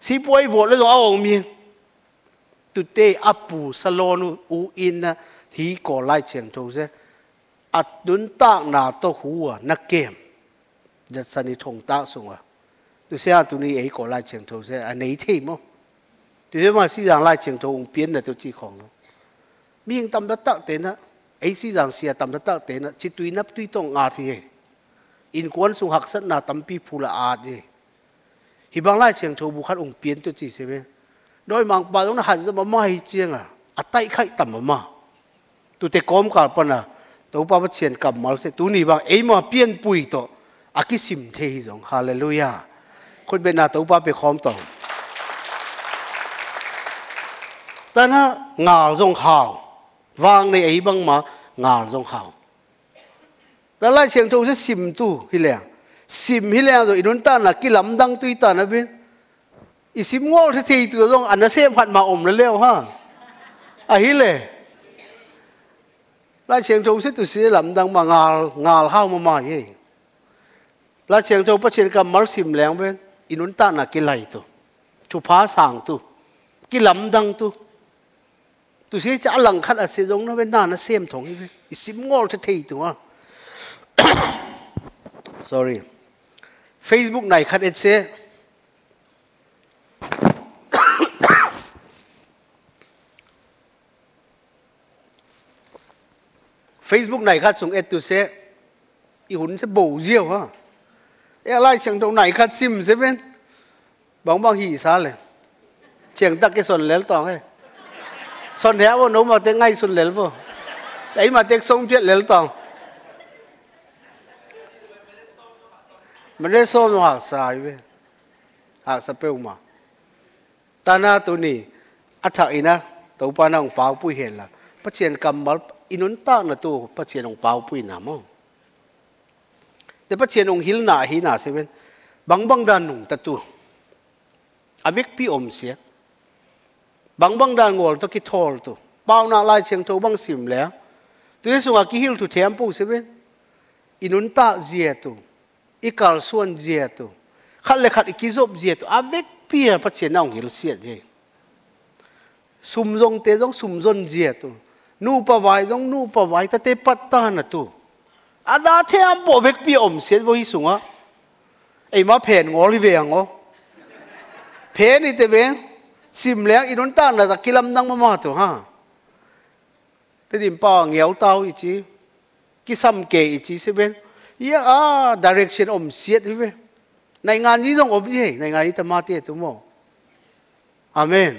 [0.00, 1.42] si poi vo le dong ong mien
[2.74, 5.14] tu te apu salonu u in na
[5.56, 6.88] hi ko lai chen thu se
[7.72, 10.14] at dun ta na to huwa na kem
[11.10, 12.38] jat sani thong ta sunga
[13.10, 15.60] tôi sẽ tụi này ấy có lại trường thầu sẽ à, anh ấy thế không
[16.52, 18.84] tôi sẽ mà sĩ rằng lại trường thầu ông biến là tôi chỉ khoảng nó
[19.86, 20.94] miếng tâm đất tắc tên á
[21.40, 24.08] ấy sĩ rằng xia tâm đất tắc tên á chỉ tùy nắp tùy tông ngà
[24.08, 24.32] thì
[25.32, 27.56] in quan sung học sẵn là tâm pi phù là à thì
[28.70, 30.82] hi bằng lại cheng tho bu khát ông biến tôi chỉ xem
[31.46, 34.28] be mang pa dong na hat mà ma hi chiang à, à a tai khai
[34.36, 34.78] tam mà,
[35.78, 36.84] tôi te kom cả pa na
[37.30, 40.26] tôi bảo ba chuyện kam mal se tôi ni bằng ấy mà biến bùi to
[40.72, 42.73] à cái sim thế hi hallelujah.
[43.28, 44.54] คนเป็นนาตุปาไปคอมต่อ
[47.92, 48.22] แต่น่ะ
[48.66, 49.48] งาลจงข่าว
[50.24, 51.16] วางในไอ้บังมา
[51.64, 52.28] งาลจงข่าว
[53.78, 55.52] แต่ไล่เชียงทงจะสิมตู้ฮิเลี
[56.22, 58.86] สิมฮิเลียโดยอินุนตานะกิลำดังตุยตานะเบน
[59.96, 62.72] อีสิมงอลที่ตัวจงอันนั้นเสียมขันมาอมแล้วเร็วฮะ
[63.92, 64.32] อะฮิเล่
[66.50, 68.32] ลาเชียงทงจสิตุสีลำดังมางาล
[68.66, 69.60] งาลข้าวมามาเย่
[71.10, 72.94] ลาเชียงทจประเชิญกับมารสิมแหลงเป็น
[73.28, 74.42] inun ta na ki lai tu.
[75.08, 76.00] Chu phá sang tu.
[76.70, 77.52] Ki lam dang tu.
[78.90, 81.48] Tu si cha lang khat a se jong na ve, na na sem thong hi
[81.70, 82.94] sim ngol cha thei tu, ha.
[85.42, 85.80] Sorry.
[86.82, 88.06] Facebook này khát et se.
[96.82, 98.28] Facebook này khát xuống et tu se.
[99.28, 100.46] I hun sẽ bổ diêu ha
[101.44, 103.16] e lai chẳng trong này khát sim dễ bên.
[104.24, 105.12] Bóng bao hỉ xa lệ
[106.14, 107.38] chẳng tắc cái xuân lén tỏ ấy
[108.56, 110.30] xuân héo vô, nấu mà ngay xuân lén vô.
[111.16, 112.48] Đấy mà tiếng sông chuyện lén tỏ.
[116.38, 117.78] Mà đấy xô nó xài về
[118.86, 119.52] hạc xa bêu mà.
[120.84, 121.60] Ta na tu ni
[122.20, 122.34] ắt
[123.18, 123.68] tàu pa nang
[124.00, 124.46] pui hiền là,
[124.84, 125.52] phát triển cầm mà
[126.42, 128.22] là tu, phát triển ông pao pui nằm không
[130.09, 131.67] ปาปุยเห็นละพระเชียนกำมัลอินุนตานะตัวพระเชียนองเปาปุยนามอแต่พระเชียนองหิลนาหินาเซเว่น
[132.29, 133.39] บางบางดานนุ่งตะตัว
[134.85, 135.73] อเวกพี่อมเสีย
[137.21, 139.33] บางบางดานงอลตะกิทอลตัวเปาน
[158.53, 163.53] าลายเชียงโตบางสิมแล้วตัวที่สุงอากิฮิลตุเทียมปูเซเว่นอินุนตาเจียตัว ikal suan zia tu khat le khat ikizop zia tu avek pia pa chen
[163.53, 163.53] naung hil sia je sum zong te zong sum zon zia tu nu pa vai
[163.53, 163.55] zong nu pa vai ta te pat ta na tu ada the am bo vek
[163.55, 165.13] pi om sia vo hi sunga ei ma phen ngol hi ve ngo phen ni
[165.13, 165.43] te ve
[166.11, 168.49] sim le inon ta na ta kilam nang ma ma tu ha
[170.29, 171.83] te dim pa ngel tao i chi
[172.65, 173.93] ki sam ke i chi se ben
[174.39, 176.51] iya à direction om siết hive
[177.23, 179.55] này ngàn gì dong om gì này ngàn gì tâm mati tu mo
[180.93, 181.37] amen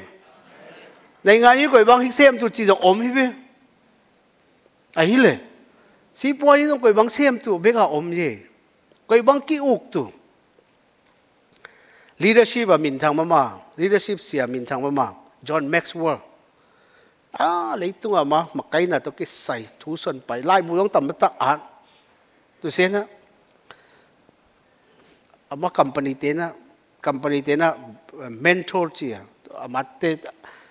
[1.25, 3.33] này ngàn gì coi bang hik xem tu chỉ dong om hive
[4.95, 5.37] à hi le
[6.16, 8.40] si po gì dong bang sem tu beka om gì
[9.08, 10.12] coi bang ki uk tu.
[12.18, 13.60] Leadership à min thang mama.
[13.78, 15.14] Leadership sia min thang mama.
[15.44, 16.18] John Maxwell.
[17.32, 20.78] À lấy tung à mà cái nào tôi cái sai thú xuân phải lai bùi
[20.78, 21.58] yong tầm ta tắc tôi
[22.62, 23.04] tu sen na.
[25.50, 26.52] Ama company te na.
[27.02, 27.68] Company te na
[28.24, 29.14] eh, mentor chi
[29.54, 30.16] ama te,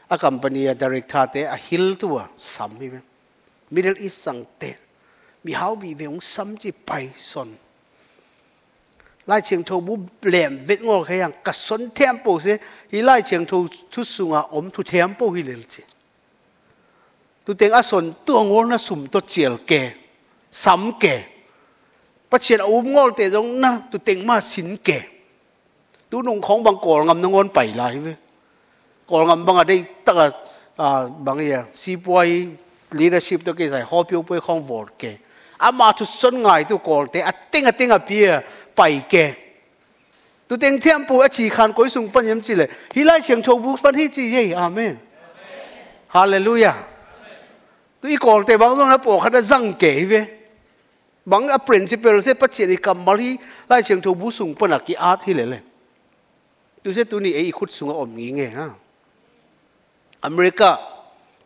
[0.08, 2.90] a company a director te, a hil tu a, sam mi
[3.70, 4.74] middle east sang te
[5.44, 7.48] mi hau bi ve ong sam chi pai son
[9.26, 12.56] lai chiang tho bu lem vet ngol khayang ka son tempo se
[12.92, 15.82] hi lai chiang tho thu sunga om thu tempo hi lel chi
[17.44, 19.90] tu teng a son tu ngol na sum to chiel ke
[20.50, 21.24] sam ke
[22.30, 25.00] bắt chuyện ốm ngol tệ giống na tu tiếng mà xin kể
[26.10, 26.22] tu
[35.60, 38.40] nung à mà tu xuân ngày tu cổ tệ à tiếng à tiếng à bia
[40.48, 43.42] tu tiếng thiên bù à chỉ khăn cuối sung bận yếm chỉ lệ hi chiang
[43.42, 44.96] châu bù phân hi chỉ gì amen.
[46.08, 46.74] Hallelujah.
[48.00, 50.26] Tu ý cổ tệ bằng nó bộ khát đã răng kể
[51.24, 53.36] bang a principle se pacheri kamal hi,
[53.68, 55.58] lai cheng tho bu sung pana ki art le le.
[56.82, 58.68] Tu se tu ni e khut sung om ngi nge, ha.
[60.20, 60.76] America,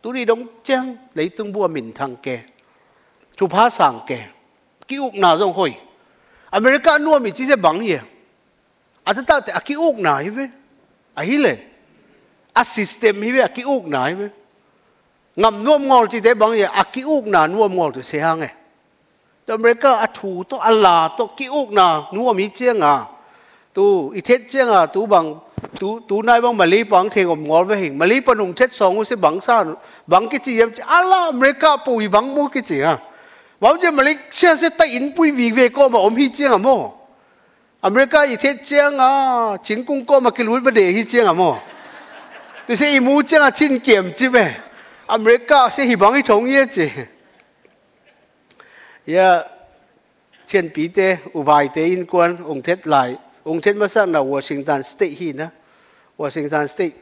[0.01, 2.39] tu ni dong chang lấy tung bu min thang ke.
[17.14, 18.50] uk na nuam ngol tu se hang e
[19.52, 22.94] อเมริกาอัถูตอัลลาตกิอุกนานัวมีเจียงอ่ะ
[23.76, 25.24] ตูอีเทศเจียงอ่ะตูบัง
[25.80, 29.66] ตูตูนายบังมาลีบังเทงอมงอลเวหิงมาลีปนุงเช็ดสองอุสบังซาน
[30.12, 32.94] บังกิจิยมอัลลาอเมริกาปุยบังมูกิจิอ่ะ
[33.59, 35.99] 王姐们，你现在带银杯为为过嘛？
[35.99, 36.95] 我们去讲啊么？
[37.81, 40.31] 阿美加一天讲啊，成功过嘛？
[40.31, 41.59] 给卢不得去讲啊么？
[42.65, 44.55] 就是一母讲啊，真减级呗。
[45.07, 46.89] 阿美加是希望去同意子，
[49.03, 49.45] 也
[50.47, 55.51] 前比的有外地因官翁铁来，翁铁马上到华盛顿 state 去呢，
[56.15, 56.93] 华盛顿 state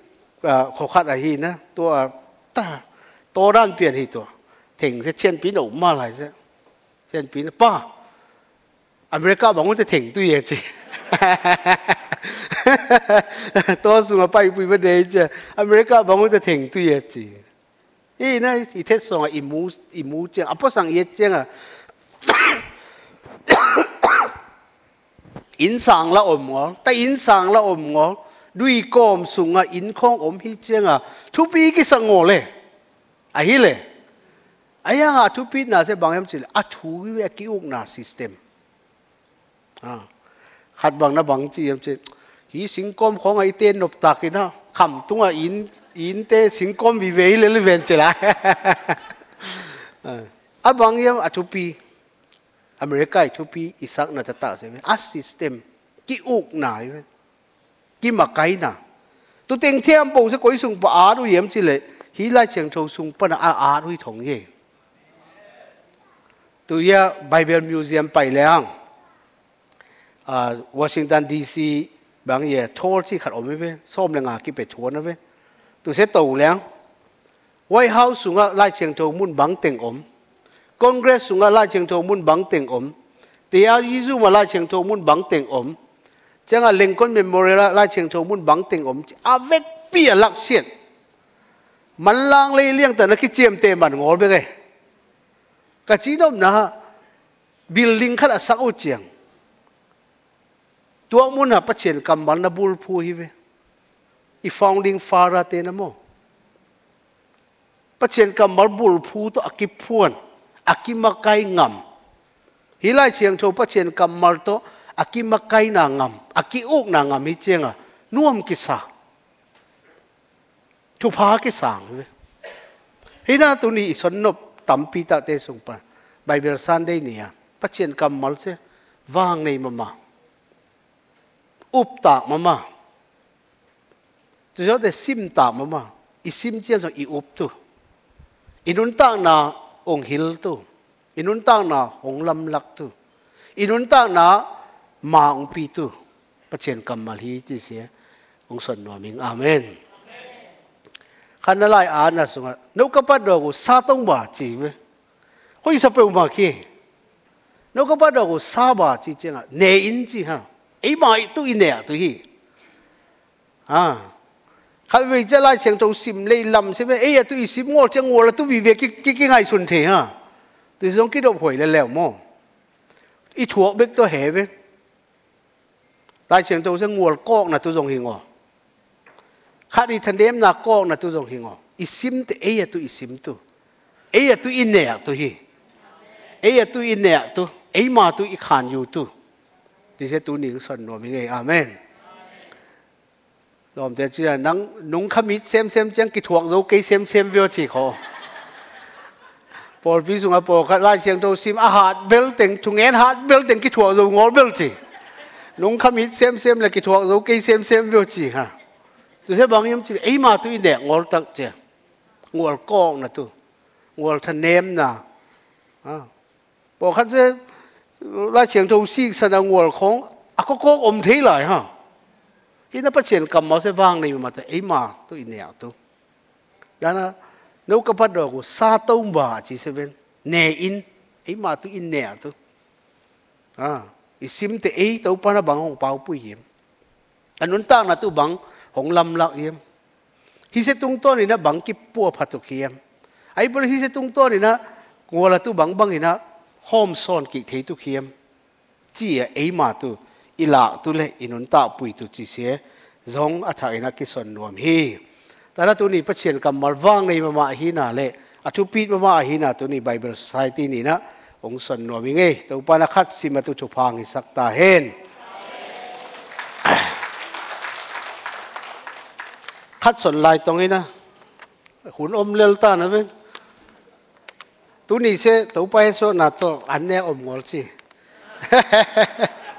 [0.42, 2.10] 啊，khó khăn là hi nữa, tôi
[2.54, 2.82] ta,
[3.34, 4.24] tôi đang biến hi tôi,
[4.78, 6.30] thỉnh sẽ chen biến ổn mà lại sẽ.
[7.18, 7.74] ยันปีนป้า
[9.14, 10.58] อเมริกาบอกว่าจะถึงตุยจี
[13.84, 15.24] ตัวสูงไปปุยประเดี๋ยวจะ
[15.60, 17.26] อเมริกาบอกว่าจะถึงตุยจี
[18.22, 19.62] อีนั่นอีเทศส่งอีมู
[19.98, 21.44] อีมูเจงอะพอสังเยเจงอะ
[25.62, 28.08] อินสังละอมงอแต่อินสังละอมงอ
[28.60, 30.98] ด้วยกอมสูงอะอินคงอมฮีเจงอะ
[31.34, 32.42] ทุบีกิสังโงเลย
[33.38, 33.76] อะฮิเลย
[34.88, 37.86] ai à thu pi na se bang em chỉ à thu cái cái uk na
[37.86, 38.32] system.
[39.82, 39.98] À
[40.76, 41.96] khát bằng na bằng chi em chỉ
[42.50, 46.24] hi sinh com không ai tên nộp tạc cái na khẩm tung à in in
[46.24, 48.14] tê sinh com vi ve lên le ven chela
[50.62, 51.74] à bằng em à thu pi
[52.78, 55.60] America thu pi isak na ta ta se a system
[56.08, 56.82] ki uk na
[58.02, 58.74] ki ma kai na.
[59.48, 61.80] Tu teng thiam po se koi sung pa a du yem chi le
[62.14, 64.46] hi lai cheng chou sung pa na a a ru thong ye
[66.68, 68.68] tu ya Bible Museum pai leang
[70.28, 71.88] uh, ah, Washington DC
[72.26, 75.16] bang ye thol chi khat om ve som le nga ki pe thon na ve.
[75.84, 76.60] Tu se to leang.
[77.70, 80.04] White House sunga lai cheng tho mun bang teng om.
[80.80, 82.94] Congress sunga lai cheng tho mun bang teng om.
[83.52, 85.76] Tia yizu ma lai cheng tho mun bang teng om.
[86.48, 89.04] Changa Lincoln Memorial lai cheng tho mun bang teng om.
[89.24, 90.66] A vek pia lak siat
[91.98, 94.57] man lang le liang ta na ki chem te man ngol be ge
[95.88, 96.72] ka chi dom na
[97.70, 99.04] building khat a sak u chiang
[101.10, 103.28] tua mun ha pachien kam mal na bul phu hi ve
[104.44, 105.90] i founding father te na mo
[108.00, 111.74] pachien kam mal bul phu to à akip phuan à akimakai ngam
[112.84, 117.26] hilai chiang tho pachien kam mal to à akimakai na ngam aki uk na ngam
[117.26, 117.72] hi chenga
[118.12, 118.78] nuam ki sa
[121.00, 122.04] thu phá cái sang ve
[123.28, 125.76] hi na tu ni son nop tam pi ta te sung pa.
[126.28, 128.54] Bible sunday ni à pachien kam mal se
[129.14, 129.88] wang nei mama
[131.80, 132.56] up ta mama
[134.54, 135.82] tu jo de sim ta mama
[136.28, 137.48] i sim chen so i up tu.
[138.68, 139.56] Inun ta na
[139.88, 140.60] ong hil tu.
[141.16, 142.92] Inun ta na ong lam lak tu.
[143.64, 144.26] Inun ta na
[145.08, 145.88] ma ong pi tu.
[146.50, 147.88] Pachien kam mal hi chi se
[148.52, 149.87] ong son no ming amen
[151.48, 154.72] khăn lại án là xuống nếu các bắt đầu sa tông bà chỉ với
[155.66, 156.54] hoi sắp pe mà khi
[157.74, 160.40] nếu các bắt đầu sa bà chỉ chứ à nề in chỉ ha
[160.82, 162.20] ấy mà tu in nè tu hi
[163.66, 163.96] à
[164.88, 167.88] khai vì cho lại chẳng trong sim lấy lầm xem ấy à, tu sim ngồi
[167.92, 170.08] chẳng ngồi là tu vì việc cái cái cái ngày xuân thế ha
[170.80, 172.12] tu giống cái độ hồi là lèo mò
[173.34, 174.46] ít thuộc biết tôi hề với
[176.30, 178.20] lại chẳng trâu sẽ ngồi cọc là tu dùng hình ngồi
[179.70, 182.66] khát đi thân đêm na con là tu dùng hình ngọ isim te e ấy
[182.66, 183.38] tu isim tu.
[184.12, 185.32] E ấy tu in nè tu hi.
[186.42, 187.48] E ấy tu in nè tu.
[187.74, 189.08] Ấy mà tu ít khàn yêu tu.
[190.00, 191.68] Thì sẽ tu niệm xuân nó mình amen.
[193.76, 196.82] Làm thế chỉ là nắng nung khăm ít xem xem chẳng cái thuộc dấu cây
[196.82, 197.94] xem xem vô chỉ khó
[199.84, 202.76] Paul ví dụ là Paul khát lại xem đâu sim à hạt bel tiếng thùng
[202.76, 204.70] én hạt bel tiếng cái thuộc dấu ngó bel chỉ
[205.58, 208.57] nung khăm ít xem xem là cái thuộc dấu cây xem xem vô chỉ ha
[209.28, 211.52] tu se bang yam chi ei ma tu i ine ngol tak che
[212.34, 213.30] ngol kong na tu
[213.98, 214.96] ngol than nem na
[215.84, 216.00] à
[216.80, 217.34] bo khat se
[218.34, 220.02] la chiang thâu si sa na ngol khong
[220.36, 221.64] a ko ko om thei lại ha
[222.74, 225.24] hi na pa chen kam ma se wang nei ma ta ei ma tu i
[225.24, 225.72] ne tu
[226.82, 227.14] da na
[227.68, 229.92] nếu các bắt đầu của sa tông bà chỉ sẽ bên
[230.26, 230.82] nè in.
[231.28, 232.32] Ấy mà tu in nè tu
[233.56, 233.82] à
[234.20, 236.38] isim te ấy tàu pa na bang hong pau pu yim
[237.40, 238.36] anun ta na tu bang
[238.78, 239.56] hong lam lak yem
[240.54, 242.74] hi se tung to ni na bang ki pu phatu khiam
[243.38, 244.52] ai bol hi se tung to ni na
[245.12, 246.12] ngola tu bang bang ina
[246.70, 248.06] hom son ki thei tu khiam
[248.96, 249.90] chi a ei ma tu
[250.44, 252.50] ila tu le inun ta pui tu chi se
[253.14, 254.78] zong a tha ina ki son nuam hi
[255.56, 258.08] tara tu ni pachien kam mal wang nei ma hi na le
[258.48, 260.96] a thu pi ma hi na tu ni bible society ni na
[261.46, 264.86] ong son nuam nge to pa na khat sima tu chu phang i sakta hen
[269.82, 270.84] khát sọn lại tông ấy na
[271.92, 273.08] hun ôm lel ta na ven
[274.88, 277.64] tu ni se tu pa so na to an ne om ngol chi